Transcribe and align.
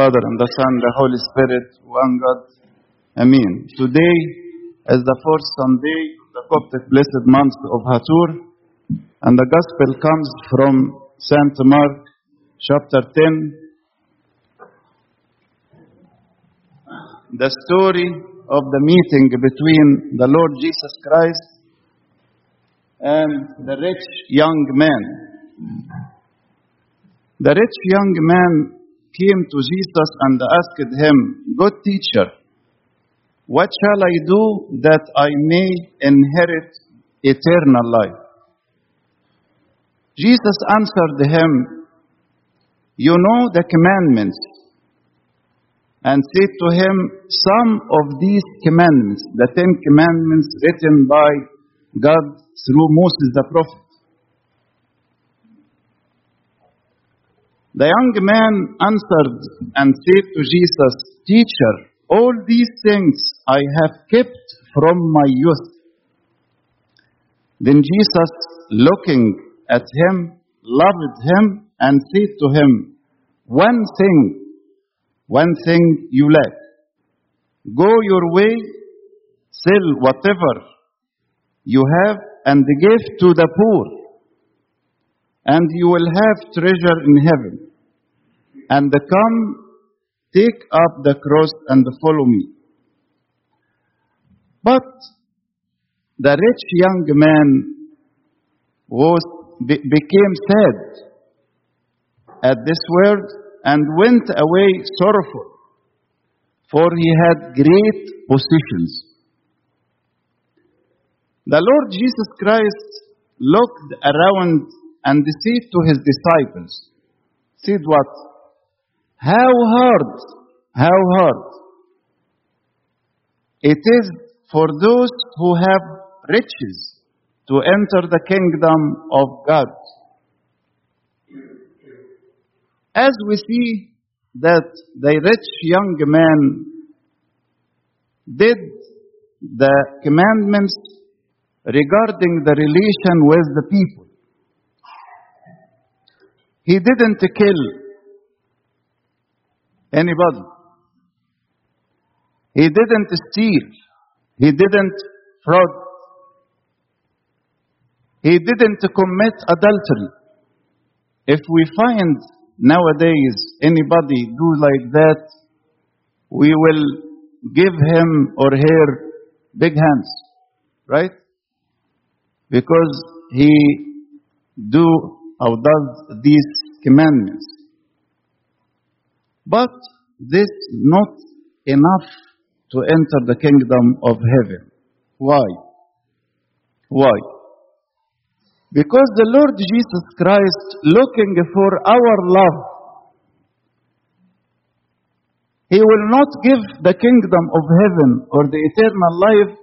Father 0.00 0.22
and 0.24 0.38
the 0.40 0.48
Son, 0.56 0.72
the 0.80 0.92
Holy 0.96 1.20
Spirit, 1.28 1.66
one 1.84 2.16
God. 2.24 2.40
Amen. 3.20 3.68
Today 3.76 4.16
is 4.96 5.00
the 5.04 5.16
fourth 5.20 5.46
Sunday, 5.60 6.16
of 6.24 6.32
the 6.32 6.42
Coptic 6.48 6.88
blessed 6.88 7.24
month 7.28 7.52
of 7.68 7.84
Hatur, 7.84 8.28
and 8.96 9.36
the 9.36 9.44
Gospel 9.44 9.90
comes 10.00 10.28
from 10.48 10.72
Saint 11.18 11.52
Mark, 11.68 12.08
chapter 12.64 13.12
10. 13.12 13.52
The 17.36 17.50
story 17.68 18.08
of 18.08 18.62
the 18.72 18.80
meeting 18.80 19.28
between 19.28 20.16
the 20.16 20.28
Lord 20.32 20.52
Jesus 20.62 20.96
Christ 21.04 21.60
and 23.00 23.66
the 23.68 23.76
rich 23.76 24.06
young 24.30 24.64
man. 24.72 25.02
The 27.40 27.50
rich 27.50 27.76
young 27.92 28.14
man 28.16 28.79
came 29.16 29.40
to 29.50 29.58
Jesus 29.58 30.10
and 30.26 30.40
asked 30.40 30.92
him, 30.94 31.16
Good 31.56 31.74
teacher, 31.84 32.32
what 33.46 33.68
shall 33.68 34.00
I 34.04 34.14
do 34.26 34.78
that 34.82 35.04
I 35.16 35.28
may 35.34 35.68
inherit 36.00 36.70
eternal 37.22 37.86
life? 37.90 38.20
Jesus 40.16 40.58
answered 40.76 41.32
him, 41.32 41.86
You 42.96 43.16
know 43.16 43.50
the 43.52 43.64
commandments. 43.64 44.38
And 46.02 46.22
said 46.22 46.50
to 46.62 46.68
him, 46.76 46.94
Some 47.28 47.80
of 47.90 48.20
these 48.20 48.46
commandments, 48.64 49.24
the 49.34 49.48
Ten 49.54 49.68
Commandments 49.84 50.48
written 50.62 51.06
by 51.08 51.28
God 51.98 52.24
through 52.38 52.88
Moses 52.94 53.28
the 53.34 53.44
prophet. 53.50 53.89
The 57.74 57.86
young 57.86 58.12
man 58.18 58.76
answered 58.80 59.70
and 59.76 59.94
said 59.94 60.24
to 60.34 60.42
Jesus, 60.42 60.94
Teacher, 61.24 61.90
all 62.08 62.32
these 62.46 62.68
things 62.84 63.14
I 63.46 63.60
have 63.80 64.08
kept 64.10 64.36
from 64.74 65.12
my 65.12 65.26
youth. 65.26 65.80
Then 67.60 67.82
Jesus, 67.82 68.30
looking 68.70 69.38
at 69.68 69.82
him, 69.82 70.40
loved 70.64 71.16
him 71.22 71.68
and 71.78 72.00
said 72.12 72.30
to 72.40 72.48
him, 72.58 72.96
One 73.46 73.84
thing, 73.98 74.46
one 75.28 75.54
thing 75.64 76.08
you 76.10 76.28
lack. 76.28 76.56
Go 77.76 77.88
your 78.02 78.32
way, 78.32 78.56
sell 79.50 80.00
whatever 80.00 80.66
you 81.64 81.84
have 82.04 82.16
and 82.46 82.64
give 82.80 83.18
to 83.20 83.34
the 83.34 83.46
poor 83.46 83.99
and 85.44 85.66
you 85.72 85.88
will 85.88 86.06
have 86.06 86.52
treasure 86.52 86.98
in 87.06 87.16
heaven. 87.24 87.70
And 88.68 88.92
come, 88.92 89.38
take 90.34 90.62
up 90.72 91.02
the 91.02 91.14
cross 91.14 91.50
and 91.68 91.84
follow 92.02 92.24
me. 92.24 92.48
But 94.62 94.84
the 96.18 96.36
rich 96.36 96.64
young 96.72 97.04
man 97.14 97.74
was, 98.88 99.22
became 99.66 100.34
sad 100.50 100.76
at 102.42 102.58
this 102.66 102.78
word 103.04 103.24
and 103.64 103.82
went 103.98 104.28
away 104.28 104.84
sorrowful, 104.98 105.46
for 106.70 106.88
he 106.96 107.10
had 107.24 107.54
great 107.54 108.28
possessions. 108.28 109.04
The 111.46 111.60
Lord 111.60 111.90
Jesus 111.90 112.28
Christ 112.38 112.90
looked 113.40 113.94
around 114.04 114.70
and 115.04 115.24
said 115.24 115.70
to 115.72 115.78
his 115.88 115.98
disciples, 115.98 116.90
said 117.56 117.80
what? 117.84 118.06
How 119.16 119.52
hard, 119.76 120.20
how 120.74 120.98
hard 121.16 121.50
it 123.62 123.78
is 123.78 124.10
for 124.50 124.66
those 124.80 125.10
who 125.36 125.54
have 125.54 125.82
riches 126.28 126.98
to 127.48 127.60
enter 127.60 128.08
the 128.08 128.20
kingdom 128.26 129.08
of 129.12 129.28
God. 129.46 129.68
As 132.94 133.12
we 133.26 133.36
see 133.36 133.90
that 134.36 134.64
the 134.98 135.20
rich 135.22 135.48
young 135.62 135.96
man 136.06 136.66
did 138.36 138.58
the 139.40 139.74
commandments 140.02 140.74
regarding 141.64 142.42
the 142.44 142.54
relation 142.56 143.16
with 143.24 143.46
the 143.54 143.66
people. 143.70 144.09
He 146.70 146.78
didn't 146.78 147.18
kill 147.36 147.60
anybody. 149.92 150.42
He 152.54 152.68
didn't 152.68 153.10
steal. 153.10 153.64
He 154.38 154.52
didn't 154.52 154.94
fraud. 155.44 155.72
He 158.22 158.38
didn't 158.38 158.82
commit 159.00 159.34
adultery. 159.48 160.10
If 161.26 161.40
we 161.50 161.64
find 161.74 162.16
nowadays 162.56 163.36
anybody 163.60 164.26
do 164.26 164.48
like 164.66 164.92
that, 164.92 165.28
we 166.28 166.54
will 166.54 166.84
give 167.52 167.74
him 167.94 168.34
or 168.36 168.50
her 168.52 168.86
big 169.58 169.72
hands, 169.72 170.08
right? 170.86 171.10
Because 172.48 173.02
he 173.32 173.50
do 174.68 175.19
or 175.40 175.56
does 175.56 176.20
these 176.22 176.50
commandments. 176.84 177.46
But 179.46 179.72
this 180.18 180.48
not 180.70 181.16
enough 181.66 182.08
to 182.72 182.78
enter 182.82 183.20
the 183.26 183.36
kingdom 183.40 183.98
of 184.04 184.16
heaven. 184.16 184.70
Why? 185.16 185.44
Why? 186.88 187.16
Because 188.72 189.10
the 189.16 189.26
Lord 189.26 189.56
Jesus 189.58 190.04
Christ 190.16 190.68
looking 190.84 191.34
for 191.52 191.88
our 191.88 192.16
love. 192.28 192.58
He 195.70 195.78
will 195.78 196.06
not 196.10 196.28
give 196.44 196.62
the 196.82 196.94
kingdom 196.94 197.44
of 197.54 197.64
heaven 197.82 198.26
or 198.30 198.46
the 198.46 198.58
eternal 198.58 199.12
life 199.18 199.58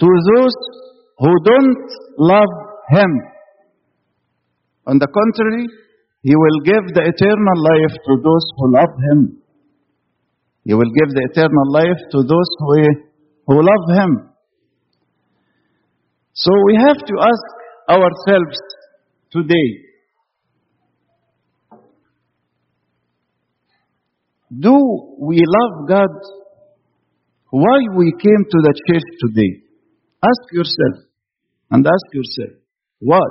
to 0.00 0.06
those 0.34 0.56
who 1.18 1.32
don't 1.44 1.86
love 2.18 2.69
him. 2.90 3.10
On 4.86 4.98
the 4.98 5.06
contrary, 5.06 5.66
he 6.22 6.34
will 6.36 6.60
give 6.64 6.84
the 6.94 7.04
eternal 7.06 7.58
life 7.70 7.94
to 8.06 8.12
those 8.22 8.46
who 8.56 8.72
love 8.74 8.94
him. 9.10 9.42
He 10.64 10.74
will 10.74 10.92
give 10.98 11.10
the 11.14 11.28
eternal 11.30 11.72
life 11.72 12.00
to 12.12 12.18
those 12.22 12.50
who, 12.58 12.74
who 13.46 13.56
love 13.62 13.84
him. 13.96 14.30
So 16.32 16.50
we 16.66 16.76
have 16.76 16.98
to 16.98 17.14
ask 17.20 17.46
ourselves 17.88 18.58
today 19.32 19.90
do 24.58 24.74
we 25.18 25.42
love 25.46 25.88
God? 25.88 26.10
Why 27.50 27.78
we 27.96 28.12
came 28.12 28.44
to 28.50 28.58
the 28.62 28.74
church 28.86 29.02
today? 29.20 29.62
Ask 30.22 30.52
yourself 30.52 31.06
and 31.70 31.86
ask 31.86 32.14
yourself 32.14 32.59
why? 33.00 33.26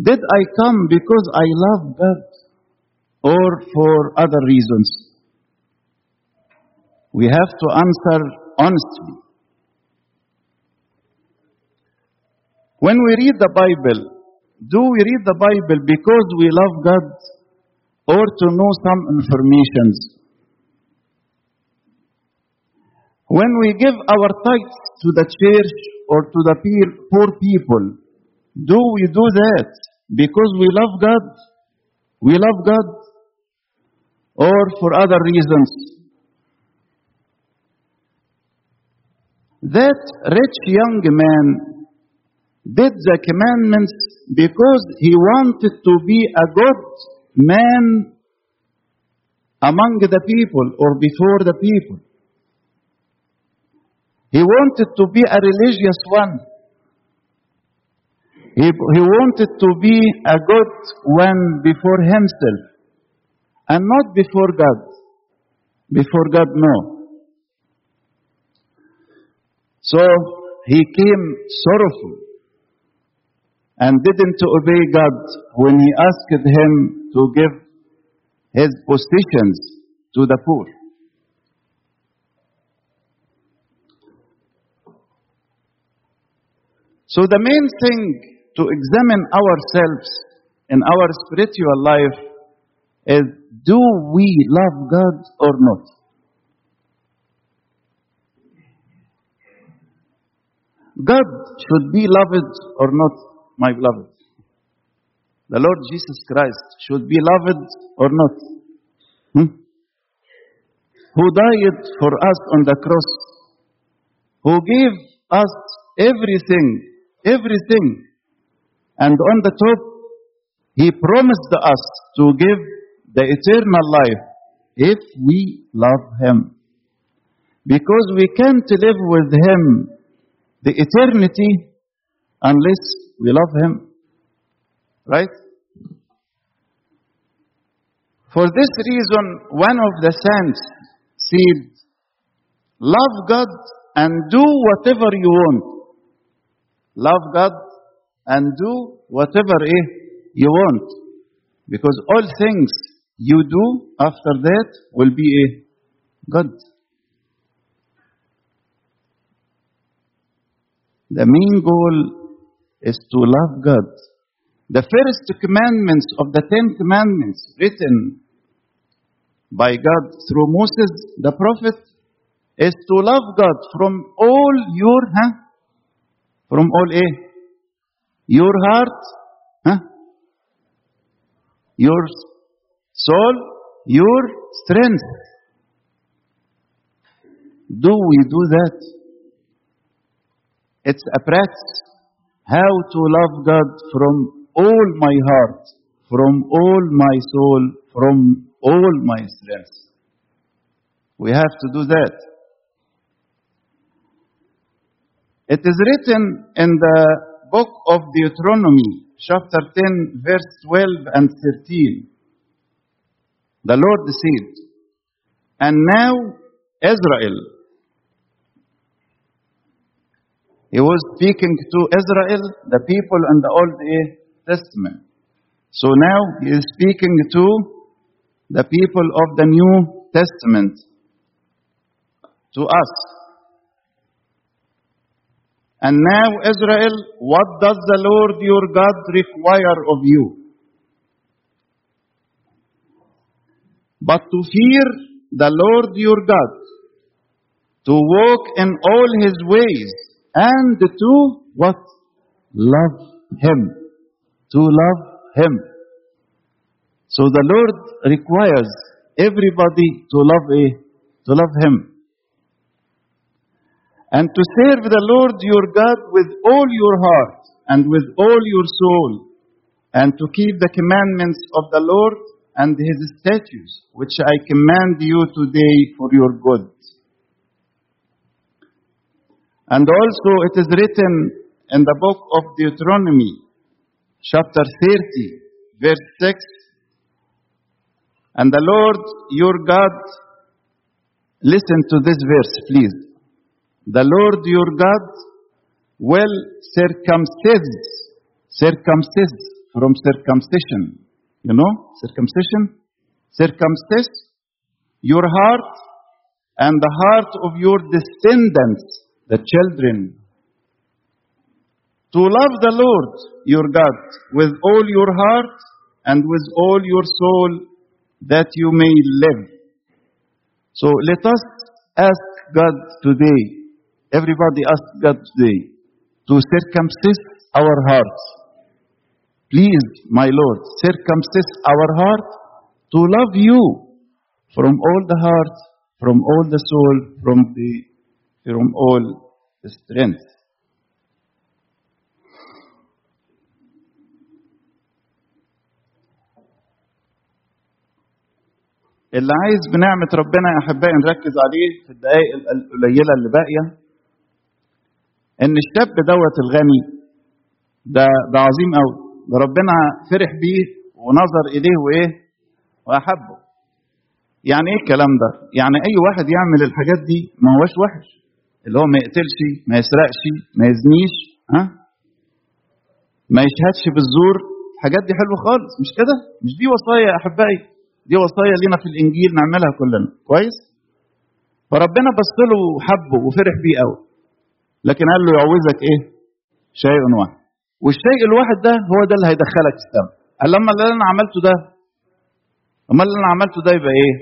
Did 0.00 0.18
I 0.18 0.40
come 0.58 0.88
because 0.88 1.26
I 1.34 1.46
love 1.64 1.96
God 1.98 2.22
or 3.24 3.62
for 3.74 4.18
other 4.18 4.40
reasons? 4.46 5.10
We 7.12 7.26
have 7.26 7.50
to 7.58 7.66
answer 7.74 8.20
honestly. 8.58 9.14
When 12.78 12.96
we 12.96 13.26
read 13.26 13.34
the 13.38 13.52
Bible, 13.54 14.00
do 14.66 14.80
we 14.80 14.98
read 14.98 15.22
the 15.24 15.36
Bible 15.38 15.84
because 15.86 16.26
we 16.38 16.48
love 16.50 16.74
God 16.82 17.06
or 18.08 18.24
to 18.24 18.46
know 18.50 18.70
some 18.82 19.00
informations? 19.20 20.21
When 23.32 23.48
we 23.60 23.72
give 23.80 23.96
our 23.96 24.30
tithes 24.44 24.78
to 25.00 25.08
the 25.16 25.24
church 25.24 25.72
or 26.10 26.24
to 26.24 26.40
the 26.48 26.56
poor 27.10 27.28
people, 27.40 27.96
do 28.52 28.76
we 28.76 29.06
do 29.08 29.24
that 29.40 29.72
because 30.14 30.50
we 30.60 30.68
love 30.68 31.00
God? 31.00 31.24
We 32.20 32.34
love 32.34 32.58
God 32.66 32.86
or 34.36 34.60
for 34.78 34.92
other 35.00 35.16
reasons? 35.24 35.70
That 39.62 40.00
rich 40.28 40.58
young 40.66 41.00
man 41.00 41.86
did 42.68 42.92
the 42.92 43.16
commandments 43.16 43.94
because 44.34 44.84
he 44.98 45.16
wanted 45.16 45.72
to 45.82 45.94
be 46.06 46.20
a 46.36 46.46
good 46.52 46.80
man 47.36 48.12
among 49.62 49.98
the 50.00 50.20
people 50.26 50.76
or 50.78 50.98
before 50.98 51.38
the 51.48 51.54
people. 51.54 52.11
He 54.32 54.42
wanted 54.42 54.88
to 54.96 55.04
be 55.12 55.22
a 55.28 55.38
religious 55.48 56.00
one. 56.08 56.40
He, 58.56 58.64
he 58.64 59.00
wanted 59.00 59.50
to 59.60 59.68
be 59.80 59.96
a 60.26 60.36
good 60.52 60.72
one 61.04 61.60
before 61.62 62.00
himself 62.02 62.60
and 63.68 63.84
not 63.86 64.14
before 64.14 64.52
God. 64.56 64.80
Before 65.92 66.28
God, 66.32 66.48
no. 66.54 67.08
So 69.82 70.00
he 70.66 70.80
came 70.96 71.24
sorrowful 71.64 72.16
and 73.78 74.02
didn't 74.02 74.40
obey 74.58 74.80
God 74.94 75.16
when 75.56 75.78
he 75.78 75.90
asked 75.98 76.46
him 76.46 77.10
to 77.12 77.32
give 77.34 77.52
his 78.54 78.70
possessions 78.86 79.82
to 80.14 80.24
the 80.24 80.38
poor. 80.46 80.81
So 87.12 87.28
the 87.28 87.36
main 87.36 87.64
thing 87.84 88.00
to 88.56 88.62
examine 88.72 89.22
ourselves 89.36 90.08
in 90.70 90.80
our 90.80 91.08
spiritual 91.26 91.78
life 91.84 92.18
is 93.06 93.22
do 93.68 93.78
we 94.14 94.24
love 94.48 94.88
God 94.88 95.16
or 95.38 95.52
not? 95.60 95.84
God 101.04 101.28
should 101.60 101.92
be 101.92 102.06
loved 102.08 102.48
or 102.78 102.88
not, 102.92 103.12
my 103.58 103.72
beloved. 103.72 104.08
The 105.50 105.60
Lord 105.60 105.78
Jesus 105.90 106.16
Christ 106.26 106.64
should 106.88 107.08
be 107.08 107.18
loved 107.20 107.66
or 107.98 108.08
not. 108.10 108.36
Hmm? 109.34 109.52
Who 111.14 111.24
died 111.36 111.78
for 112.00 112.08
us 112.08 112.40
on 112.56 112.64
the 112.64 112.76
cross, 112.80 113.08
who 114.44 114.60
gave 114.64 114.92
us 115.30 115.52
everything, 115.98 116.91
everything. 117.24 118.06
And 118.98 119.12
on 119.12 119.36
the 119.42 119.50
top, 119.50 119.80
He 120.74 120.90
promised 120.90 121.52
us 121.52 121.82
to 122.16 122.32
give 122.38 122.58
the 123.14 123.24
eternal 123.24 123.84
life 123.90 124.22
if 124.76 124.98
we 125.20 125.64
love 125.72 126.04
Him. 126.20 126.56
Because 127.66 128.12
we 128.16 128.28
can't 128.36 128.68
live 128.70 128.96
with 128.98 129.32
Him 129.32 129.88
the 130.62 130.72
eternity 130.76 131.68
unless 132.42 132.82
we 133.20 133.32
love 133.32 133.52
Him. 133.62 133.88
Right? 135.04 135.28
For 138.32 138.46
this 138.46 138.72
reason, 138.88 139.24
one 139.50 139.76
of 139.76 139.92
the 140.00 140.12
saints 140.12 140.60
said, 141.18 141.72
Love 142.80 143.28
God 143.28 143.48
and 143.94 144.30
do 144.30 144.42
whatever 144.42 145.06
you 145.12 145.28
want. 145.28 145.81
Love 146.94 147.32
God 147.32 147.52
and 148.26 148.52
do 148.56 148.98
whatever 149.08 149.56
eh, 149.66 149.84
you 150.34 150.48
want. 150.48 150.92
Because 151.68 152.00
all 152.08 152.22
things 152.22 152.70
you 153.16 153.42
do 153.48 153.86
after 153.98 154.34
that 154.42 154.66
will 154.92 155.10
be 155.14 155.44
eh, 155.44 155.60
good. 156.30 156.52
The 161.10 161.26
main 161.26 161.62
goal 161.62 162.38
is 162.80 162.98
to 163.10 163.18
love 163.18 163.62
God. 163.62 163.84
The 164.70 164.80
first 164.82 165.40
commandments 165.40 166.06
of 166.18 166.32
the 166.32 166.42
Ten 166.48 166.76
Commandments 166.76 167.54
written 167.60 168.20
by 169.50 169.76
God 169.76 170.02
through 170.28 170.48
Moses 170.48 170.92
the 171.18 171.32
prophet 171.32 171.78
is 172.56 172.72
to 172.72 172.94
love 173.04 173.36
God 173.36 173.56
from 173.76 174.14
all 174.18 174.54
your, 174.74 175.00
huh? 175.14 175.41
From 176.52 176.68
all 176.70 176.90
eh? 176.92 177.10
Your 178.26 178.52
heart, 178.68 178.98
huh? 179.64 179.78
Your 181.78 182.02
soul, 182.92 183.36
your 183.86 184.20
strength. 184.64 185.06
Do 187.86 187.88
we 188.08 188.18
do 188.34 188.40
that? 188.56 188.76
It's 190.84 191.02
a 191.16 191.20
practice. 191.20 191.72
How 192.46 192.72
to 192.92 193.00
love 193.16 193.46
God 193.46 193.68
from 193.90 194.46
all 194.54 194.86
my 194.98 195.14
heart, 195.30 195.64
from 196.10 196.44
all 196.50 196.82
my 196.90 197.16
soul, 197.32 197.70
from 197.94 198.48
all 198.60 198.90
my 199.04 199.26
strength. 199.26 199.72
We 201.16 201.30
have 201.30 201.54
to 201.62 201.68
do 201.72 201.84
that. 201.86 202.31
It 205.54 205.60
is 205.70 205.76
written 205.86 206.46
in 206.56 206.70
the 206.80 206.98
book 207.50 207.68
of 207.88 208.00
Deuteronomy, 208.16 209.04
chapter 209.18 209.60
10, 209.74 210.22
verse 210.24 210.48
12 210.64 210.88
and 211.12 211.28
13. 211.28 212.08
The 213.64 213.76
Lord 213.76 214.02
said, 214.22 214.48
And 215.60 215.76
now 215.94 216.12
Israel, 216.80 217.36
He 220.70 220.80
was 220.80 221.00
speaking 221.16 221.54
to 221.72 221.80
Israel, 222.00 222.42
the 222.70 222.80
people 222.88 223.20
in 223.32 223.38
the 223.44 223.52
Old 223.52 223.74
Testament. 224.48 225.02
So 225.70 225.88
now 225.88 226.20
He 226.40 226.48
is 226.48 226.64
speaking 226.80 227.14
to 227.32 227.44
the 228.48 228.64
people 228.64 229.06
of 229.22 229.36
the 229.36 229.44
New 229.44 230.06
Testament, 230.14 230.80
to 232.54 232.62
us. 232.62 233.21
And 235.82 235.98
now, 235.98 236.30
Israel, 236.44 236.94
what 237.18 237.60
does 237.60 237.76
the 237.90 237.98
Lord 237.98 238.40
your 238.40 238.68
God 238.72 238.96
require 239.12 239.78
of 239.90 239.98
you? 240.04 240.36
But 244.00 244.22
to 244.30 244.42
fear 244.52 244.84
the 245.32 245.50
Lord 245.50 245.96
your 245.96 246.24
God, 246.24 246.52
to 247.86 247.94
walk 247.94 248.46
in 248.58 248.70
all 248.90 249.08
his 249.22 249.34
ways, 249.44 249.92
and 250.36 250.78
to 250.78 251.42
what? 251.56 251.80
Love 252.54 253.00
him. 253.40 253.74
To 254.52 254.58
love 254.60 255.18
him. 255.34 255.58
So 257.08 257.24
the 257.24 257.42
Lord 257.42 258.12
requires 258.18 258.70
everybody 259.18 260.06
to 260.10 260.18
love 260.18 260.46
a, 260.52 260.64
to 261.26 261.32
love 261.34 261.54
him 261.60 261.91
and 264.12 264.28
to 264.28 264.42
serve 264.60 264.84
the 264.84 265.04
Lord 265.08 265.40
your 265.40 265.72
God 265.72 266.12
with 266.12 266.28
all 266.44 266.66
your 266.68 266.96
heart 267.00 267.48
and 267.68 267.88
with 267.88 268.04
all 268.18 268.40
your 268.44 268.66
soul, 268.68 269.28
and 269.94 270.12
to 270.12 270.26
keep 270.34 270.60
the 270.60 270.68
commandments 270.68 271.40
of 271.56 271.70
the 271.72 271.80
Lord 271.80 272.18
and 272.56 272.76
his 272.76 272.98
statutes, 273.20 273.88
which 273.92 274.12
I 274.20 274.34
command 274.46 275.00
you 275.00 275.24
today 275.32 275.96
for 275.96 276.08
your 276.12 276.32
good. 276.36 276.68
And 279.68 279.88
also 279.88 280.30
it 280.52 280.60
is 280.60 280.68
written 280.68 281.48
in 281.70 281.84
the 281.84 281.96
book 281.98 282.20
of 282.36 282.44
Deuteronomy, 282.58 283.40
chapter 284.20 284.60
30, 284.60 285.40
verse 285.80 286.04
6, 286.20 286.38
and 288.34 288.52
the 288.52 288.60
Lord 288.60 289.00
your 289.30 289.56
God, 289.66 289.92
listen 291.42 291.80
to 291.88 292.00
this 292.04 292.18
verse, 292.20 292.54
please. 292.68 293.11
The 293.86 294.04
Lord 294.04 294.46
your 294.46 294.70
God 294.78 295.04
will 295.98 296.34
circumcise, 296.74 297.72
circumcise 298.48 299.38
from 299.72 299.94
circumcision. 299.96 301.04
You 301.42 301.54
know, 301.54 301.90
circumcision? 302.00 302.78
Circumcise 303.32 304.10
your 305.00 305.22
heart 305.26 305.78
and 306.58 306.80
the 306.80 306.92
heart 307.02 307.32
of 307.42 307.58
your 307.58 307.78
descendants, 307.90 309.06
the 309.26 309.38
children. 309.38 310.18
To 312.12 312.20
love 312.20 312.54
the 312.60 312.70
Lord 312.70 313.18
your 313.46 313.66
God 313.72 313.96
with 314.32 314.52
all 314.62 314.82
your 314.86 315.12
heart 315.16 315.58
and 316.04 316.22
with 316.24 316.42
all 316.56 316.80
your 316.84 317.02
soul 317.04 317.66
that 318.28 318.46
you 318.54 318.70
may 318.70 318.94
live. 319.26 319.50
So 320.74 320.88
let 321.08 321.24
us 321.26 321.42
ask 321.96 322.54
God 322.54 322.74
today 323.02 323.61
Everybody 324.12 324.62
ask 324.72 324.84
God 325.02 325.18
today 325.30 325.58
to 326.28 326.34
circumcise 326.54 327.22
our 327.54 327.76
hearts. 327.88 328.22
Please, 329.50 329.86
my 330.10 330.28
Lord, 330.30 330.58
circumcise 330.84 331.50
our 331.72 331.88
heart 332.00 332.26
to 332.92 332.98
love 333.16 333.32
you 333.34 333.60
from 334.54 334.72
all 334.86 335.00
the 335.08 335.18
heart, 335.26 335.54
from 335.98 336.20
all 336.20 336.44
the 336.50 336.60
soul, 336.70 336.96
from 337.22 337.38
the 337.56 337.70
from 338.44 338.74
all 338.74 339.02
the 339.62 339.70
strength. 339.70 340.24
اللي 349.14 349.32
عايز 349.44 349.62
بنعمة 349.74 350.10
ربنا 350.22 350.48
يا 350.54 350.58
أحبائي 350.64 350.92
نركز 351.04 351.34
عليه 351.44 351.68
في 351.86 351.90
الدقائق 351.92 352.28
القليلة 352.54 353.12
اللي 353.16 353.28
باقية 353.38 353.64
إن 355.44 355.54
الشاب 355.62 355.94
دوت 356.12 356.36
الغني 356.44 356.80
ده 357.96 358.06
ده 358.32 358.38
عظيم 358.48 358.70
قوي 358.78 358.94
ده 359.30 359.36
ربنا 359.44 359.74
فرح 360.10 360.30
بيه 360.42 360.62
ونظر 361.04 361.44
إليه 361.56 361.76
وإيه؟ 361.84 362.08
وأحبه. 362.86 363.36
يعني 364.50 364.66
إيه 364.70 364.78
الكلام 364.82 365.12
ده؟ 365.22 365.30
يعني 365.60 365.76
أي 365.88 365.94
واحد 366.06 366.26
يعمل 366.36 366.60
الحاجات 366.68 367.00
دي 367.10 367.20
ما 367.44 367.50
هوش 367.56 367.72
وحش. 367.82 368.08
اللي 368.66 368.76
هو 368.80 368.86
ما 368.92 368.98
يقتلش 369.02 369.36
ما 369.70 369.74
يسرقش 369.80 370.20
ما 370.58 370.64
يزنيش 370.70 371.14
ها؟ 371.54 371.62
ما 373.34 373.40
يشهدش 373.46 373.82
بالزور. 373.94 374.36
الحاجات 374.74 375.02
دي 375.08 375.12
حلوة 375.20 375.36
خالص. 375.46 375.72
مش 375.82 375.90
كده؟ 375.98 376.14
مش 376.44 376.52
دي 376.60 376.66
وصايا 376.74 377.04
يا 377.10 377.16
أحبائي؟ 377.20 377.58
دي 378.10 378.16
وصايا 378.24 378.54
لينا 378.62 378.76
في 378.82 378.86
الإنجيل 378.92 379.30
نعملها 379.38 379.70
كلنا. 379.80 380.08
كويس؟ 380.30 380.56
فربنا 381.70 382.10
بص 382.18 382.32
له 382.50 382.58
وحبه 382.76 383.18
وفرح 383.26 383.54
بيه 383.64 383.76
قوي 383.82 383.96
لكن 384.88 385.04
قال 385.12 385.20
له 385.26 385.30
يعوزك 385.38 385.78
إيه؟ 385.88 385.98
شيء 386.84 387.02
واحد. 387.20 387.36
والشيء 387.84 388.20
الواحد 388.28 388.56
ده 388.66 388.72
هو 388.92 389.00
ده 389.10 389.14
اللي 389.16 389.28
هيدخلك 389.30 389.74
السماء. 389.82 390.12
قال 390.40 390.48
لما 390.54 390.70
اللي 390.72 390.84
أنا 390.98 391.06
عملته 391.12 391.38
ده 391.48 391.54
امال 392.92 393.04
اللي 393.08 393.18
أنا 393.22 393.30
عملته 393.34 393.58
ده 393.66 393.70
يبقى 393.78 393.92
إيه؟ 394.02 394.14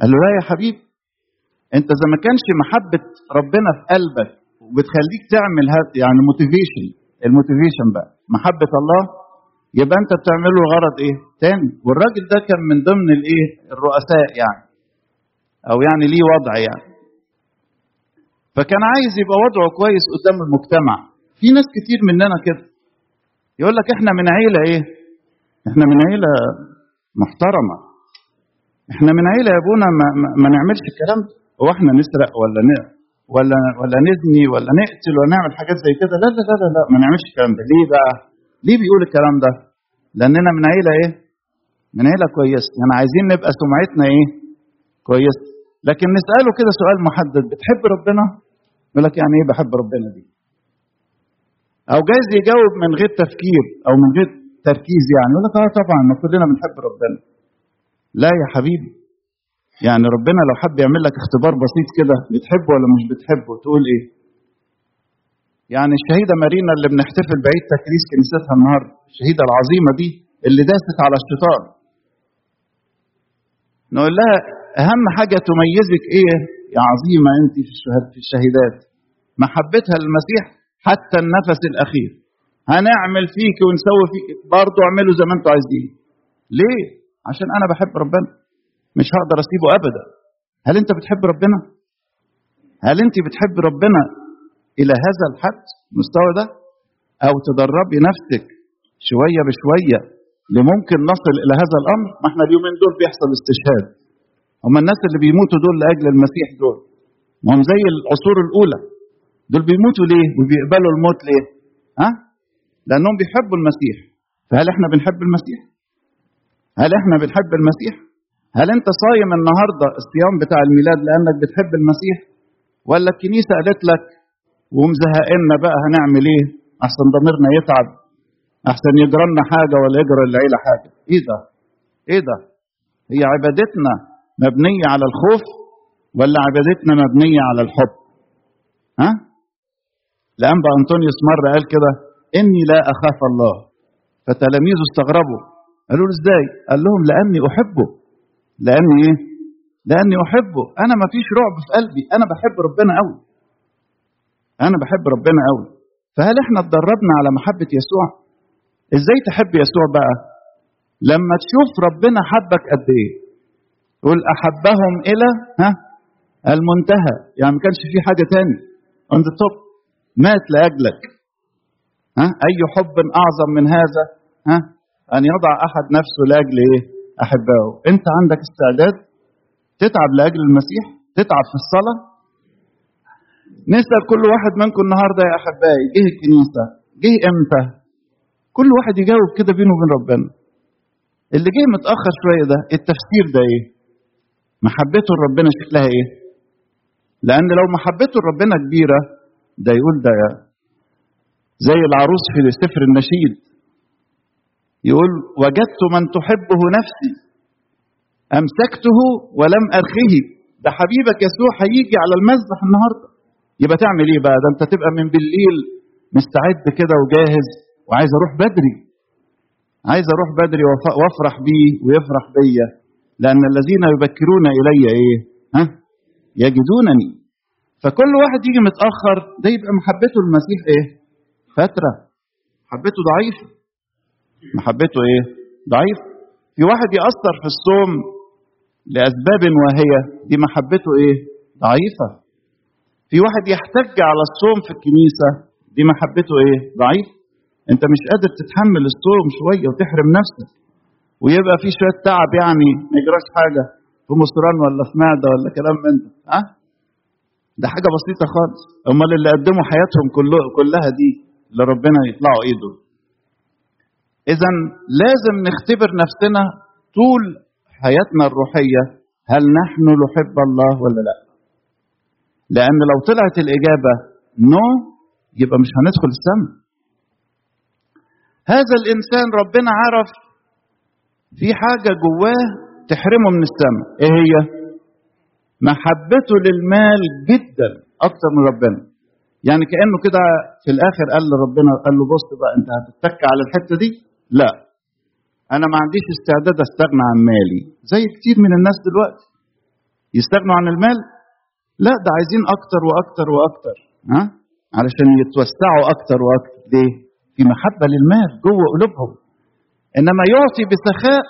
قال 0.00 0.08
له 0.12 0.16
لا 0.24 0.30
يا 0.38 0.42
حبيبي 0.50 0.80
أنت 1.76 1.88
إذا 1.96 2.06
ما 2.12 2.18
كانش 2.24 2.44
محبة 2.62 3.02
ربنا 3.38 3.70
في 3.76 3.82
قلبك 3.94 4.30
وبتخليك 4.64 5.22
تعمل 5.34 5.64
يعني 6.02 6.18
موتيفيشن 6.28 6.86
الموتيفيشن 7.26 7.86
بقى 7.96 8.08
محبة 8.36 8.72
الله 8.80 9.02
يبقى 9.80 9.96
أنت 10.02 10.12
بتعمل 10.20 10.50
له 10.56 10.62
غرض 10.74 10.94
إيه؟ 11.04 11.16
تاني. 11.44 11.68
والراجل 11.86 12.22
ده 12.32 12.38
كان 12.48 12.60
من 12.70 12.76
ضمن 12.88 13.08
الإيه؟ 13.18 13.46
الرؤساء 13.74 14.26
يعني 14.42 14.62
أو 15.70 15.76
يعني 15.86 16.04
ليه 16.12 16.24
وضع 16.34 16.54
يعني. 16.68 16.84
فكان 18.60 18.82
عايز 18.92 19.12
يبقى 19.22 19.36
وضعه 19.44 19.66
كويس 19.80 20.04
قدام 20.14 20.36
المجتمع. 20.46 20.96
في 21.40 21.46
ناس 21.56 21.66
كتير 21.76 21.98
مننا 22.08 22.36
كده. 22.46 22.62
يقول 23.60 23.74
لك 23.78 23.86
إحنا 23.96 24.10
من 24.18 24.26
عيلة 24.36 24.58
إيه؟ 24.68 24.82
إحنا 25.68 25.84
من 25.90 25.98
عيلة 26.08 26.30
محترمة. 27.22 27.76
إحنا 28.92 29.10
من 29.18 29.24
عيلة 29.32 29.48
يا 29.54 29.58
أبونا 29.62 29.88
ما, 30.00 30.06
ما, 30.42 30.48
نعملش 30.54 30.82
الكلام 30.90 31.18
ده. 31.26 31.32
هو 31.60 31.68
إحنا 31.76 31.90
نسرق 32.00 32.32
ولا 32.42 32.60
ن... 32.68 32.70
ولا 33.34 33.58
ولا 33.80 33.98
نزني 34.08 34.44
ولا 34.52 34.70
نقتل 34.80 35.12
ولا 35.18 35.28
نعمل 35.34 35.50
حاجات 35.60 35.76
زي 35.84 35.92
كده؟ 36.00 36.14
لا 36.22 36.28
لا 36.36 36.42
لا 36.48 36.54
لا, 36.62 36.68
لا 36.76 36.82
ما 36.92 36.98
نعملش 37.02 37.24
الكلام 37.30 37.52
ده. 37.58 37.62
ليه 37.70 37.84
بقى؟ 37.94 38.12
ليه 38.66 38.76
بيقول 38.82 39.00
الكلام 39.06 39.34
ده؟ 39.44 39.50
لأننا 40.18 40.50
من 40.56 40.64
عيلة 40.72 40.90
إيه؟ 40.98 41.10
من 41.96 42.04
عيلة 42.10 42.26
كويسة. 42.36 42.70
يعني 42.78 42.92
عايزين 43.00 43.24
نبقى 43.32 43.50
سمعتنا 43.62 44.04
إيه؟ 44.12 44.26
كويسة. 45.08 45.44
لكن 45.88 46.06
نسأله 46.18 46.50
كده 46.58 46.70
سؤال 46.80 46.96
محدد. 47.08 47.44
بتحب 47.52 47.80
ربنا؟ 47.94 48.24
يقول 48.90 49.04
لك 49.06 49.14
يعني 49.20 49.34
إيه 49.38 49.46
بحب 49.50 49.70
ربنا 49.82 50.06
دي؟ 50.16 50.22
أو 51.92 51.98
جايز 52.10 52.26
يجاوب 52.40 52.72
من 52.82 52.90
غير 53.00 53.10
تفكير 53.22 53.64
أو 53.88 53.94
من 54.02 54.10
غير 54.16 54.28
تركيز 54.68 55.04
يعني 55.16 55.30
يقول 55.32 55.44
لك 55.46 55.54
آه 55.60 55.70
طبعا 55.80 56.00
ما 56.08 56.14
كلنا 56.22 56.44
بنحب 56.50 56.74
ربنا. 56.88 57.18
لا 58.22 58.30
يا 58.40 58.46
حبيبي. 58.54 58.90
يعني 59.86 60.04
ربنا 60.16 60.40
لو 60.48 60.54
حب 60.62 60.74
يعمل 60.82 61.00
لك 61.06 61.14
اختبار 61.22 61.52
بسيط 61.64 61.88
كده 61.98 62.16
بتحبه 62.32 62.70
ولا 62.74 62.88
مش 62.94 63.02
بتحبه؟ 63.10 63.52
تقول 63.64 63.82
إيه؟ 63.92 64.02
يعني 65.74 65.92
الشهيدة 66.00 66.34
مارينا 66.44 66.72
اللي 66.76 66.88
بنحتفل 66.94 67.38
بعيد 67.46 67.64
تكريس 67.74 68.02
كنيستها 68.10 68.52
النهارده 68.56 68.92
الشهيدة 69.10 69.42
العظيمة 69.48 69.90
دي 70.00 70.08
اللي 70.46 70.62
داست 70.72 70.96
على 71.06 71.16
الشيطان 71.20 71.60
نقول 73.96 74.12
لها 74.18 74.34
أهم 74.84 75.02
حاجة 75.16 75.36
تميزك 75.50 76.04
إيه؟ 76.16 76.34
يا 76.76 76.82
عظيمة 76.90 77.30
أنت 77.40 77.56
في 78.12 78.18
الشهيدات 78.24 78.76
محبتها 79.44 79.96
للمسيح 80.02 80.42
حتى 80.86 81.16
النفس 81.24 81.60
الأخير. 81.72 82.10
هنعمل 82.72 83.24
فيك 83.36 83.58
ونسوي 83.66 84.04
فيك 84.12 84.26
برضه 84.56 84.78
اعملوا 84.86 85.14
زي 85.18 85.24
ما 85.28 85.34
أنتوا 85.36 85.50
عايزين. 85.54 85.86
ليه؟ 86.58 86.82
عشان 87.28 87.48
أنا 87.56 87.66
بحب 87.72 87.92
ربنا. 88.02 88.28
مش 88.98 89.08
هقدر 89.16 89.36
أسيبه 89.44 89.68
أبدا. 89.78 90.02
هل 90.66 90.74
أنت 90.80 90.90
بتحب 90.98 91.20
ربنا؟ 91.32 91.58
هل 92.86 92.96
أنت 93.04 93.16
بتحب 93.26 93.54
ربنا 93.68 94.02
إلى 94.80 94.94
هذا 95.06 95.24
الحد 95.32 95.62
المستوى 95.92 96.30
ده؟ 96.38 96.46
أو 97.26 97.34
تدربي 97.48 97.98
نفسك 98.08 98.44
شوية 99.10 99.40
بشوية 99.48 100.00
لممكن 100.56 100.98
نصل 101.12 101.34
إلى 101.44 101.54
هذا 101.62 101.76
الأمر؟ 101.82 102.08
ما 102.22 102.26
إحنا 102.30 102.42
اليومين 102.48 102.74
دول 102.82 102.92
بيحصل 103.00 103.28
استشهاد. 103.38 103.86
هم 104.66 104.74
الناس 104.82 105.00
اللي 105.06 105.18
بيموتوا 105.24 105.58
دول 105.64 105.74
لأجل 105.82 106.06
المسيح 106.14 106.46
دول. 106.62 106.76
ما 107.44 107.50
هم 107.54 107.62
زي 107.72 107.82
العصور 107.94 108.36
الأولى. 108.46 108.78
دول 109.52 109.62
بيموتوا 109.70 110.06
ليه؟ 110.12 110.26
وبيقبلوا 110.38 110.92
الموت 110.96 111.20
ليه؟ 111.28 111.44
ها؟ 112.00 112.10
لأنهم 112.88 113.14
بيحبوا 113.20 113.56
المسيح. 113.60 113.96
فهل 114.48 114.66
إحنا 114.72 114.86
بنحب 114.92 115.18
المسيح؟ 115.26 115.60
هل 116.82 116.90
إحنا 117.00 117.14
بنحب 117.22 117.50
المسيح؟ 117.60 117.94
هل 118.58 118.68
أنت 118.76 118.88
صايم 119.04 119.30
النهارده 119.38 119.86
الصيام 120.00 120.34
بتاع 120.42 120.60
الميلاد 120.66 120.98
لأنك 121.06 121.36
بتحب 121.42 121.70
المسيح؟ 121.80 122.16
ولا 122.90 123.08
الكنيسة 123.14 123.52
قالت 123.58 123.80
لك 123.90 124.04
ومزهقنا 124.78 125.54
بقى 125.64 125.76
هنعمل 125.84 126.24
إيه؟ 126.32 126.44
أحسن 126.86 127.06
ضميرنا 127.16 127.48
يتعب. 127.58 127.88
أحسن 128.72 128.94
يجرى 129.04 129.24
لنا 129.30 129.42
حاجة 129.52 129.76
ولا 129.82 129.96
يجرى 130.02 130.22
العيله 130.30 130.58
حاجة. 130.66 130.90
إيه 131.10 131.20
ده؟ 131.28 131.38
إيه 132.10 132.20
ده؟ 132.28 132.36
هي 133.12 133.20
عبادتنا 133.32 133.92
مبنية 134.44 134.84
على 134.92 135.04
الخوف 135.10 135.44
ولا 136.18 136.38
عبادتنا 136.46 136.92
مبنية 137.02 137.40
على 137.48 137.60
الحب؟ 137.66 137.92
ها؟ 139.02 139.10
الانبا 140.38 140.68
أنطونيوس 140.78 141.18
مرة 141.30 141.46
قال 141.54 141.64
كده 141.74 141.90
إني 142.40 142.60
لا 142.70 142.78
أخاف 142.92 143.18
الله. 143.30 143.54
فتلاميذه 144.26 144.82
استغربوا. 144.88 145.40
قالوا 145.88 146.06
له 146.08 146.12
إزاي؟ 146.18 146.44
قال 146.68 146.78
لهم 146.86 147.00
لأني 147.10 147.38
أحبه. 147.50 147.86
لأني 148.66 148.94
إيه؟ 149.04 149.16
لأني 149.90 150.16
أحبه. 150.24 150.64
أنا 150.84 150.94
ما 151.00 151.06
فيش 151.12 151.26
رعب 151.38 151.54
في 151.62 151.68
قلبي. 151.76 152.02
أنا 152.16 152.24
بحب 152.32 152.54
ربنا 152.66 152.92
قوي 153.00 153.16
أنا 154.66 154.76
بحب 154.82 155.04
ربنا 155.14 155.40
قوي 155.48 155.66
فهل 156.16 156.34
إحنا 156.44 156.58
اتدربنا 156.64 157.12
على 157.18 157.28
محبة 157.36 157.70
يسوع؟ 157.78 158.06
إزاي 158.96 159.18
تحب 159.28 159.50
يسوع 159.62 159.84
بقى؟ 159.96 160.14
لما 161.10 161.34
تشوف 161.44 161.70
ربنا 161.88 162.20
حبك 162.30 162.62
قد 162.72 162.86
إيه؟ 162.98 163.10
يقول 164.02 164.18
أحبهم 164.34 164.94
إلى 165.10 165.28
ها؟ 165.60 165.70
المنتهى. 166.54 167.14
يعني 167.40 167.52
ما 167.56 167.60
كانش 167.64 167.80
في 167.92 167.98
حاجة 168.06 168.24
تاني. 168.34 168.56
On 169.14 169.20
the 169.26 169.32
مات 170.24 170.44
لأجلك. 170.54 171.00
ها؟ 172.18 172.26
أي 172.48 172.58
حب 172.74 172.94
أعظم 173.22 173.50
من 173.56 173.64
هذا؟ 173.76 174.04
ها؟ 174.50 174.58
أن 175.16 175.22
يضع 175.32 175.52
أحد 175.66 175.84
نفسه 175.98 176.20
لأجل 176.30 176.56
إيه؟ 176.66 176.80
أحبائه. 177.24 177.70
أنت 177.90 178.04
عندك 178.18 178.40
استعداد 178.48 178.94
تتعب 179.82 180.10
لأجل 180.18 180.40
المسيح؟ 180.48 180.84
تتعب 181.18 181.44
في 181.52 181.56
الصلاة؟ 181.62 181.98
نسأل 183.76 184.00
كل 184.10 184.22
واحد 184.32 184.52
منكم 184.62 184.80
النهارده 184.86 185.22
يا 185.28 185.34
أحبائي 185.40 185.84
جه 185.94 186.02
الكنيسة 186.10 186.64
جه 187.02 187.14
إمتى؟ 187.30 187.62
كل 188.56 188.68
واحد 188.76 188.94
يجاوب 189.02 189.28
كده 189.38 189.52
بينه 189.58 189.72
وبين 189.74 189.90
ربنا. 189.98 190.28
اللي 191.34 191.50
جه 191.56 191.64
متأخر 191.76 192.12
شوية 192.22 192.44
ده 192.52 192.58
التفسير 192.76 193.24
ده 193.34 193.40
إيه؟ 193.50 193.62
محبته 194.66 195.10
لربنا 195.18 195.50
شكلها 195.60 195.86
إيه؟ 195.94 196.06
لأن 197.28 197.46
لو 197.58 197.66
محبته 197.76 198.16
لربنا 198.22 198.54
كبيرة 198.64 199.00
ده 199.64 199.72
يقول 199.78 199.96
ده 200.06 200.12
زي 201.68 201.80
العروس 201.90 202.24
في 202.34 202.40
سفر 202.62 202.80
النشيد. 202.88 203.32
يقول 204.90 205.10
وجدت 205.42 205.80
من 205.94 206.02
تحبه 206.16 206.60
نفسي 206.78 207.10
أمسكته 208.40 208.98
ولم 209.38 209.64
ارخه 209.80 210.12
ده 210.64 210.70
حبيبك 210.78 211.18
يسوع 211.26 211.50
هيجي 211.62 211.96
على 212.02 212.14
المذبح 212.20 212.58
النهارده. 212.66 213.08
يبقى 213.62 213.76
تعمل 213.84 214.06
إيه 214.12 214.20
بقى؟ 214.26 214.36
ده 214.42 214.48
أنت 214.52 214.62
تبقى 214.72 214.90
من 214.98 215.06
بالليل 215.14 215.56
مستعد 216.18 216.64
كده 216.78 216.94
وجاهز 217.02 217.48
وعايز 217.88 218.10
أروح 218.18 218.32
بدري. 218.44 218.74
عايز 219.92 220.06
أروح 220.14 220.28
بدري 220.40 220.62
وأفرح 221.00 221.34
بيه 221.46 221.68
ويفرح 221.86 222.24
بيا. 222.36 222.66
لأن 223.22 223.40
الذين 223.52 223.82
يبكرون 223.94 224.44
إلي 224.58 224.80
إيه؟ 224.98 225.16
ها؟ 225.56 225.64
يجدونني. 226.44 227.08
فكل 227.82 228.10
واحد 228.22 228.40
يجي 228.48 228.60
متأخر 228.68 229.16
ده 229.42 229.48
يبقى 229.54 229.72
محبته 229.80 230.18
المسيح 230.26 230.60
إيه؟ 230.72 230.84
فترة. 231.56 231.92
محبته 232.66 233.00
ضعيفة. 233.10 233.46
محبته 234.58 234.98
إيه؟ 235.10 235.22
ضعيف 235.74 235.98
في 236.56 236.62
واحد 236.70 236.90
يأثر 237.00 237.34
في 237.42 237.48
الصوم 237.54 237.90
لأسباب 238.94 239.42
واهية 239.60 240.00
دي 240.30 240.36
محبته 240.46 240.90
إيه؟ 241.02 241.16
ضعيفة. 241.66 242.08
في 243.10 243.16
واحد 243.24 243.44
يحتج 243.54 243.94
على 244.10 244.22
الصوم 244.28 244.56
في 244.66 244.70
الكنيسة 244.76 245.28
دي 245.76 245.82
محبته 245.92 246.34
إيه؟ 246.44 246.58
ضعيف 246.82 247.08
أنت 247.72 247.82
مش 247.92 248.00
قادر 248.10 248.30
تتحمل 248.40 248.82
الصوم 248.92 249.24
شوية 249.38 249.64
وتحرم 249.70 250.08
نفسك. 250.18 250.48
ويبقى 251.22 251.56
في 251.62 251.68
شوية 251.78 251.96
تعب 252.08 252.30
يعني 252.42 252.68
ما 252.90 252.96
يجراش 253.00 253.26
حاجة. 253.36 253.64
في 254.06 254.12
مصران 254.22 254.56
ولا 254.62 254.82
في 254.88 254.94
معدة 255.02 255.26
ولا 255.32 255.48
كلام 255.58 255.76
من 255.84 255.94
ده 256.02 256.08
ها؟ 256.32 256.40
ده 257.62 257.66
حاجة 257.74 257.88
بسيطة 257.96 258.24
خالص. 258.34 258.60
أمال 258.90 259.10
اللي 259.16 259.30
قدموا 259.36 259.64
حياتهم 259.70 260.06
كله 260.16 260.40
كلها 260.58 260.88
دي 261.00 261.10
اللي 261.50 261.64
ربنا 261.72 261.98
يطلعوا 262.10 262.42
ايده 262.48 262.70
إذا 264.34 264.50
لازم 265.02 265.34
نختبر 265.48 265.88
نفسنا 266.02 266.42
طول 266.98 267.22
حياتنا 267.82 268.22
الروحية 268.30 268.82
هل 269.32 269.42
نحن 269.60 269.84
نحب 270.04 270.34
الله 270.46 270.72
ولا 270.84 271.00
لا؟ 271.08 271.16
لأن 272.56 272.78
لو 272.90 272.98
طلعت 273.10 273.36
الإجابة 273.44 273.92
نو 274.52 274.66
يبقى 275.40 275.58
مش 275.62 275.70
هندخل 275.78 276.10
السماء. 276.16 276.50
هذا 278.54 278.74
الإنسان 278.80 279.26
ربنا 279.40 279.70
عرف 279.82 280.08
في 281.38 281.48
حاجة 281.60 281.90
جواه 282.04 282.44
تحرمه 282.90 283.28
من 283.36 283.42
السماء 283.48 283.86
إيه 284.02 284.12
هي؟ 284.20 284.32
محبته 285.68 286.34
للمال 286.46 287.00
جدا 287.30 287.70
أكتر 288.08 288.28
من 288.36 288.42
ربنا. 288.50 288.78
يعني 289.48 289.64
كأنه 289.72 289.96
كده 290.06 290.22
في 290.64 290.70
الآخر 290.76 291.04
قال 291.14 291.24
لربنا 291.30 291.72
قال 291.84 291.94
له 291.98 292.04
بص 292.14 292.26
بقى 292.40 292.52
أنت 292.58 292.68
هتتك 292.76 293.20
على 293.30 293.40
الحتة 293.46 293.74
دي؟ 293.82 293.90
لا. 294.40 294.50
أنا 295.54 295.66
ما 295.72 295.76
عنديش 295.82 296.04
استعداد 296.16 296.56
أستغنى 296.66 297.02
عن 297.10 297.18
مالي. 297.30 297.60
زي 297.92 298.02
كتير 298.14 298.36
من 298.44 298.52
الناس 298.58 298.76
دلوقتي. 298.88 299.26
يستغنوا 300.18 300.56
عن 300.60 300.66
المال؟ 300.74 300.98
لا 301.86 301.94
ده 302.04 302.10
عايزين 302.16 302.42
أكتر 302.56 302.80
وأكتر 302.88 303.26
وأكتر 303.36 303.76
ها؟ 304.12 304.22
علشان 304.78 305.08
يتوسعوا 305.22 305.84
أكتر 305.94 306.18
وأكتر. 306.26 306.58
ليه؟ 306.72 306.90
في 307.34 307.42
محبة 307.52 307.84
للمال 307.92 308.28
جوه 308.46 308.64
قلوبهم. 308.74 309.10
إنما 309.98 310.22
يعطي 310.34 310.62
بسخاء 310.70 311.22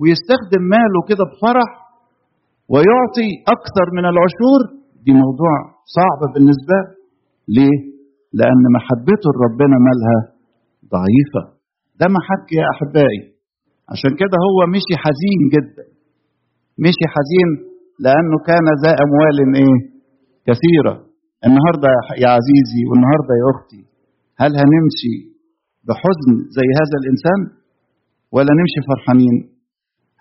ويستخدم 0.00 0.62
ماله 0.74 1.00
كده 1.10 1.24
بفرح 1.30 1.70
ويعطي 2.72 3.28
أكثر 3.56 3.86
من 3.96 4.04
العشور 4.12 4.60
دي 5.04 5.12
موضوع 5.24 5.54
صعب 5.96 6.20
بالنسبة 6.34 6.76
له 6.82 6.98
ليه؟ 7.56 7.76
لأن 8.40 8.62
محبته 8.76 9.28
لربنا 9.36 9.76
مالها 9.88 10.18
ضعيفة. 10.96 11.42
ده 12.00 12.06
محك 12.16 12.46
يا 12.58 12.64
أحبائي. 12.74 13.20
عشان 13.92 14.12
كده 14.20 14.36
هو 14.46 14.58
مشي 14.74 14.94
حزين 15.04 15.40
جدا. 15.54 15.84
مشي 16.84 17.04
حزين 17.14 17.48
لأنه 18.04 18.36
كان 18.50 18.66
ذا 18.84 18.92
أموال 19.04 19.36
إيه؟ 19.62 19.76
كثيرة. 20.48 20.94
النهاردة 21.46 21.88
يا 22.22 22.28
عزيزي 22.36 22.80
والنهاردة 22.88 23.32
يا 23.42 23.46
أختي 23.54 23.80
هل 24.42 24.52
هنمشي 24.62 25.14
بحزن 25.88 26.32
زي 26.56 26.68
هذا 26.80 26.96
الإنسان؟ 27.02 27.40
ولا 28.34 28.52
نمشي 28.60 28.80
فرحانين؟ 28.88 29.36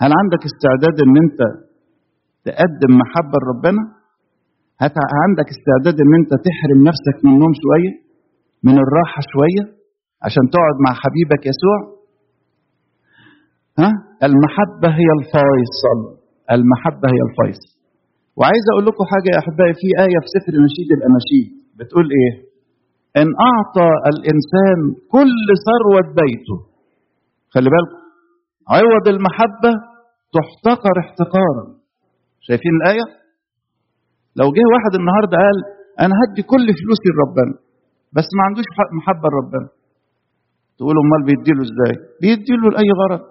هل 0.01 0.11
عندك 0.21 0.41
استعداد 0.49 0.95
إن 1.05 1.15
أنت 1.23 1.39
تقدم 2.47 2.91
محبة 3.01 3.37
لربنا؟ 3.41 3.83
هل 4.81 4.91
عندك 5.25 5.47
استعداد 5.55 5.97
إن 6.05 6.11
أنت 6.19 6.31
تحرم 6.47 6.79
نفسك 6.89 7.15
من 7.25 7.31
النوم 7.35 7.53
شوية؟ 7.63 7.93
من 8.67 8.75
الراحة 8.83 9.21
شوية؟ 9.33 9.63
عشان 10.25 10.43
تقعد 10.53 10.77
مع 10.85 10.91
حبيبك 11.03 11.41
يسوع؟ 11.51 11.79
ها؟ 13.79 13.89
المحبة 14.27 14.89
هي 14.99 15.09
الفيصل. 15.19 15.99
المحبة 16.55 17.07
هي 17.13 17.21
الفيصل. 17.27 17.69
وعايز 18.37 18.65
أقول 18.71 18.85
لكم 18.89 19.03
حاجة 19.13 19.27
يا 19.33 19.39
أحبائي 19.43 19.73
في 19.81 19.87
آية 20.05 20.17
في 20.23 20.29
سفر 20.35 20.53
نشيد 20.67 20.89
الأناشيد 20.97 21.47
بتقول 21.77 22.05
إيه؟ 22.19 22.33
إن 23.21 23.29
أعطى 23.51 23.89
الإنسان 24.11 24.79
كل 25.15 25.45
ثروة 25.67 26.03
بيته. 26.21 26.57
خلي 27.53 27.69
بالكم. 27.73 27.99
عوض 28.75 29.05
المحبة 29.15 29.71
تحتقر 30.35 30.95
احتقارا. 31.03 31.65
شايفين 32.47 32.73
الآية؟ 32.81 33.05
لو 34.39 34.47
جه 34.55 34.65
واحد 34.73 34.93
النهاردة 34.99 35.35
قال 35.43 35.57
أنا 36.03 36.13
هدي 36.21 36.41
كل 36.51 36.65
فلوسي 36.79 37.09
لربنا 37.15 37.53
بس 38.15 38.27
ما 38.37 38.43
عندوش 38.47 38.67
محبة 38.99 39.27
لربنا. 39.31 39.69
تقولوا 40.77 41.01
أمال 41.05 41.21
بيديله 41.29 41.61
إزاي؟ 41.67 41.95
بيديله 42.21 42.67
لأي 42.73 42.89
غرض. 43.01 43.23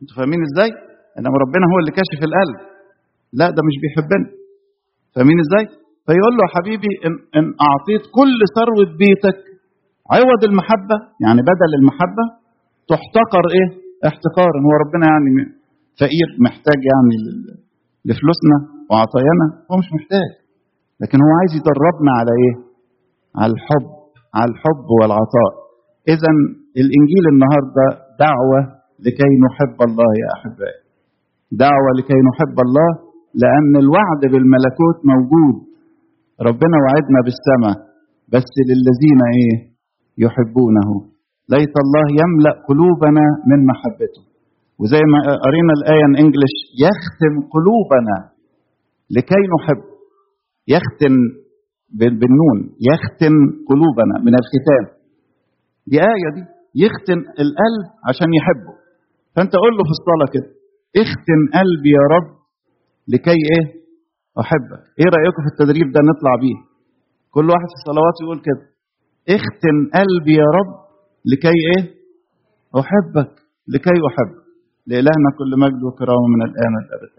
أنتوا 0.00 0.14
فاهمين 0.16 0.40
إزاي؟ 0.48 0.70
إنما 1.18 1.36
ربنا 1.44 1.64
هو 1.70 1.76
اللي 1.82 1.92
كاشف 1.98 2.20
القلب. 2.28 2.58
لا 3.38 3.46
ده 3.56 3.60
مش 3.68 3.76
بيحبنا 3.82 4.26
فاهمين 5.14 5.38
إزاي؟ 5.44 5.64
فيقول 6.06 6.32
له 6.38 6.44
حبيبي 6.54 6.92
إن, 7.06 7.14
إن 7.38 7.46
أعطيت 7.68 8.04
كل 8.18 8.34
ثروة 8.56 8.88
بيتك. 9.02 9.38
عوض 10.14 10.40
المحبة 10.50 10.96
يعني 11.24 11.40
بدل 11.50 11.70
المحبة 11.80 12.24
تحتقر 12.92 13.44
إيه؟ 13.56 13.68
احتقارا 14.08 14.58
هو 14.66 14.72
ربنا 14.84 15.04
يعني 15.12 15.30
فقير 16.00 16.28
محتاج 16.46 16.80
يعني 16.92 17.16
لفلوسنا 18.08 18.56
وعطايانا. 18.90 19.46
هو 19.70 19.74
مش 19.82 19.88
محتاج. 19.96 20.30
لكن 21.00 21.16
هو 21.24 21.30
عايز 21.40 21.52
يدربنا 21.60 22.12
على 22.18 22.32
إيه؟ 22.42 22.54
على 23.40 23.52
الحب 23.56 23.86
على 24.38 24.50
الحب 24.54 24.86
والعطاء. 24.98 25.52
إذا 26.14 26.30
الإنجيل 26.82 27.24
النهارده 27.32 27.86
دعوة 28.26 28.60
لكي 29.06 29.30
نحب 29.46 29.76
الله 29.88 30.10
يا 30.22 30.28
أحبائي. 30.36 30.80
دعوة 31.64 31.90
لكي 31.98 32.18
نحب 32.30 32.56
الله 32.66 32.90
لأن 33.42 33.72
الوعد 33.84 34.22
بالملكوت 34.32 34.98
موجود. 35.12 35.56
ربنا 36.48 36.76
وعدنا 36.84 37.20
بالسماء 37.26 37.76
بس 38.32 38.50
للذين 38.68 39.20
إيه؟ 39.38 39.56
يحبونه. 40.24 41.13
ليت 41.52 41.74
الله 41.84 42.06
يملأ 42.22 42.52
قلوبنا 42.68 43.24
من 43.50 43.58
محبته. 43.70 44.22
وزي 44.80 45.02
ما 45.12 45.18
قرينا 45.44 45.72
الآية 45.78 46.04
ان 46.08 46.16
انجلش 46.22 46.54
يختم 46.86 47.34
قلوبنا 47.54 48.16
لكي 49.16 49.42
نحب. 49.54 49.82
يختم 50.74 51.14
بالنون. 52.20 52.58
يختم 52.90 53.34
قلوبنا 53.68 54.14
من 54.26 54.34
الختام. 54.40 54.84
دي 55.90 55.96
آية 56.14 56.28
دي. 56.36 56.42
يختم 56.84 57.18
القلب 57.44 57.84
عشان 58.08 58.28
يحبه. 58.38 58.74
فأنت 59.36 59.52
قول 59.62 59.72
له 59.76 59.82
في 59.88 59.94
الصلاة 59.98 60.28
كده 60.36 60.48
اختم 61.02 61.40
قلبي 61.58 61.90
يا 61.98 62.04
رب 62.14 62.28
لكي 63.12 63.38
إيه؟ 63.52 63.64
أحبك. 64.42 64.82
إيه 65.00 65.08
رأيكم 65.16 65.40
في 65.44 65.50
التدريب 65.52 65.86
ده 65.96 66.00
نطلع 66.10 66.32
بيه؟ 66.42 66.58
كل 67.34 67.46
واحد 67.52 67.68
في 67.72 67.76
الصلوات 67.80 68.16
يقول 68.22 68.38
كده 68.48 68.62
اختم 69.36 69.76
قلبي 69.98 70.34
يا 70.42 70.48
رب 70.58 70.72
لكي 71.24 71.48
إيه؟ 71.48 71.94
أحبك. 72.80 73.32
لكي 73.68 73.90
أحبك 74.08 74.44
لإلهنا 74.86 75.28
كل 75.38 75.58
مجد 75.58 75.82
وكرامة 75.82 76.26
من 76.34 76.42
الآن 76.42 76.72
والأبد 76.76 77.10